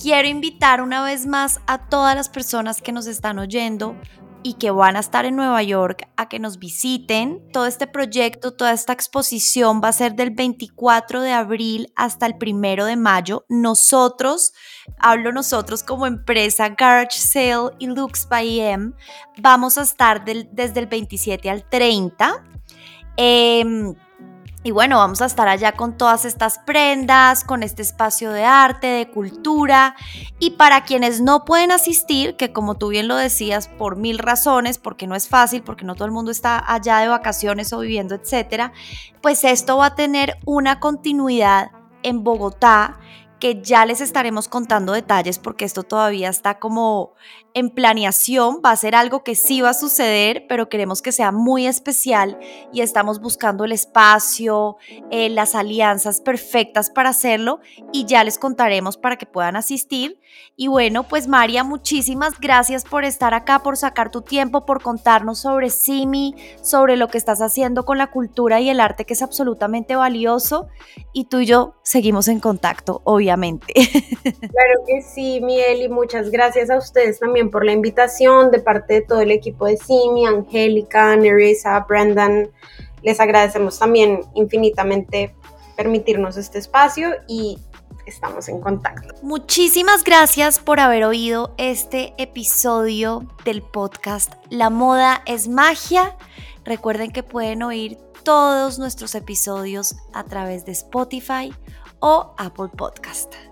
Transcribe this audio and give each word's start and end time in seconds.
Quiero 0.00 0.26
invitar 0.26 0.82
una 0.82 1.04
vez 1.04 1.26
más 1.26 1.60
a 1.68 1.86
todas 1.86 2.16
las 2.16 2.28
personas 2.28 2.82
que 2.82 2.90
nos 2.90 3.06
están 3.06 3.38
oyendo 3.38 3.94
y 4.42 4.54
que 4.54 4.70
van 4.70 4.96
a 4.96 5.00
estar 5.00 5.24
en 5.24 5.36
Nueva 5.36 5.62
York 5.62 6.08
a 6.16 6.28
que 6.28 6.38
nos 6.38 6.58
visiten. 6.58 7.42
Todo 7.52 7.66
este 7.66 7.86
proyecto, 7.86 8.52
toda 8.52 8.72
esta 8.72 8.92
exposición 8.92 9.80
va 9.82 9.88
a 9.88 9.92
ser 9.92 10.14
del 10.14 10.30
24 10.30 11.20
de 11.20 11.32
abril 11.32 11.92
hasta 11.96 12.26
el 12.26 12.34
1 12.40 12.84
de 12.84 12.96
mayo. 12.96 13.44
Nosotros, 13.48 14.52
hablo 14.98 15.32
nosotros 15.32 15.82
como 15.82 16.06
empresa 16.06 16.68
Garage 16.70 17.18
Sale 17.18 17.74
y 17.78 17.86
Lux 17.86 18.28
by 18.28 18.60
M, 18.60 18.92
vamos 19.38 19.78
a 19.78 19.82
estar 19.82 20.24
desde 20.24 20.80
el 20.80 20.86
27 20.86 21.50
al 21.50 21.68
30. 21.68 22.44
Y 24.62 24.72
bueno, 24.72 24.98
vamos 24.98 25.22
a 25.22 25.24
estar 25.24 25.48
allá 25.48 25.72
con 25.72 25.96
todas 25.96 26.26
estas 26.26 26.58
prendas, 26.58 27.44
con 27.44 27.62
este 27.62 27.80
espacio 27.80 28.30
de 28.30 28.44
arte, 28.44 28.88
de 28.88 29.10
cultura. 29.10 29.96
Y 30.38 30.50
para 30.50 30.84
quienes 30.84 31.22
no 31.22 31.46
pueden 31.46 31.72
asistir, 31.72 32.36
que 32.36 32.52
como 32.52 32.74
tú 32.74 32.88
bien 32.88 33.08
lo 33.08 33.16
decías, 33.16 33.68
por 33.68 33.96
mil 33.96 34.18
razones, 34.18 34.76
porque 34.76 35.06
no 35.06 35.14
es 35.14 35.28
fácil, 35.28 35.62
porque 35.62 35.86
no 35.86 35.94
todo 35.94 36.04
el 36.04 36.12
mundo 36.12 36.30
está 36.30 36.62
allá 36.70 36.98
de 36.98 37.08
vacaciones 37.08 37.72
o 37.72 37.78
viviendo, 37.78 38.14
etcétera, 38.14 38.72
pues 39.22 39.44
esto 39.44 39.78
va 39.78 39.86
a 39.86 39.94
tener 39.94 40.36
una 40.44 40.78
continuidad 40.78 41.70
en 42.02 42.22
Bogotá 42.22 42.98
que 43.38 43.62
ya 43.62 43.86
les 43.86 44.02
estaremos 44.02 44.48
contando 44.48 44.92
detalles 44.92 45.38
porque 45.38 45.64
esto 45.64 45.82
todavía 45.82 46.28
está 46.28 46.58
como 46.58 47.14
en 47.54 47.70
planeación, 47.70 48.60
va 48.64 48.70
a 48.70 48.76
ser 48.76 48.94
algo 48.94 49.24
que 49.24 49.34
sí 49.34 49.60
va 49.60 49.70
a 49.70 49.74
suceder, 49.74 50.46
pero 50.48 50.68
queremos 50.68 51.02
que 51.02 51.12
sea 51.12 51.32
muy 51.32 51.66
especial 51.66 52.38
y 52.72 52.80
estamos 52.80 53.20
buscando 53.20 53.64
el 53.64 53.72
espacio, 53.72 54.76
eh, 55.10 55.28
las 55.28 55.54
alianzas 55.54 56.20
perfectas 56.20 56.90
para 56.90 57.10
hacerlo 57.10 57.60
y 57.92 58.04
ya 58.04 58.22
les 58.24 58.38
contaremos 58.38 58.96
para 58.96 59.16
que 59.16 59.26
puedan 59.26 59.56
asistir. 59.56 60.20
Y 60.56 60.68
bueno, 60.68 61.08
pues 61.08 61.26
María, 61.26 61.64
muchísimas 61.64 62.38
gracias 62.38 62.84
por 62.84 63.04
estar 63.04 63.34
acá, 63.34 63.60
por 63.60 63.76
sacar 63.76 64.10
tu 64.10 64.22
tiempo, 64.22 64.64
por 64.64 64.82
contarnos 64.82 65.40
sobre 65.40 65.70
Simi, 65.70 66.34
sobre 66.62 66.96
lo 66.96 67.08
que 67.08 67.18
estás 67.18 67.40
haciendo 67.40 67.84
con 67.84 67.98
la 67.98 68.08
cultura 68.08 68.60
y 68.60 68.70
el 68.70 68.80
arte 68.80 69.04
que 69.04 69.14
es 69.14 69.22
absolutamente 69.22 69.96
valioso 69.96 70.68
y 71.12 71.24
tú 71.24 71.40
y 71.40 71.46
yo 71.46 71.74
seguimos 71.82 72.28
en 72.28 72.40
contacto, 72.40 73.00
obviamente. 73.04 73.74
Claro 74.50 74.84
que 74.86 75.00
sí, 75.02 75.40
Miel, 75.40 75.82
y 75.82 75.88
muchas 75.88 76.30
gracias 76.30 76.70
a 76.70 76.76
ustedes 76.76 77.18
por 77.48 77.64
la 77.64 77.72
invitación 77.72 78.50
de 78.50 78.58
parte 78.58 78.94
de 78.94 79.02
todo 79.02 79.20
el 79.20 79.30
equipo 79.30 79.66
de 79.66 79.76
Simi, 79.78 80.26
Angélica, 80.26 81.16
Nerissa, 81.16 81.80
Brendan. 81.88 82.50
Les 83.02 83.20
agradecemos 83.20 83.78
también 83.78 84.20
infinitamente 84.34 85.34
permitirnos 85.76 86.36
este 86.36 86.58
espacio 86.58 87.14
y 87.26 87.58
estamos 88.06 88.48
en 88.48 88.60
contacto. 88.60 89.14
Muchísimas 89.22 90.04
gracias 90.04 90.58
por 90.58 90.80
haber 90.80 91.04
oído 91.04 91.54
este 91.56 92.12
episodio 92.18 93.26
del 93.44 93.62
podcast 93.62 94.34
La 94.50 94.68
moda 94.68 95.22
es 95.24 95.48
magia. 95.48 96.16
Recuerden 96.64 97.10
que 97.10 97.22
pueden 97.22 97.62
oír 97.62 97.96
todos 98.22 98.78
nuestros 98.78 99.14
episodios 99.14 99.96
a 100.12 100.24
través 100.24 100.66
de 100.66 100.72
Spotify 100.72 101.54
o 102.00 102.34
Apple 102.36 102.68
Podcast. 102.76 103.49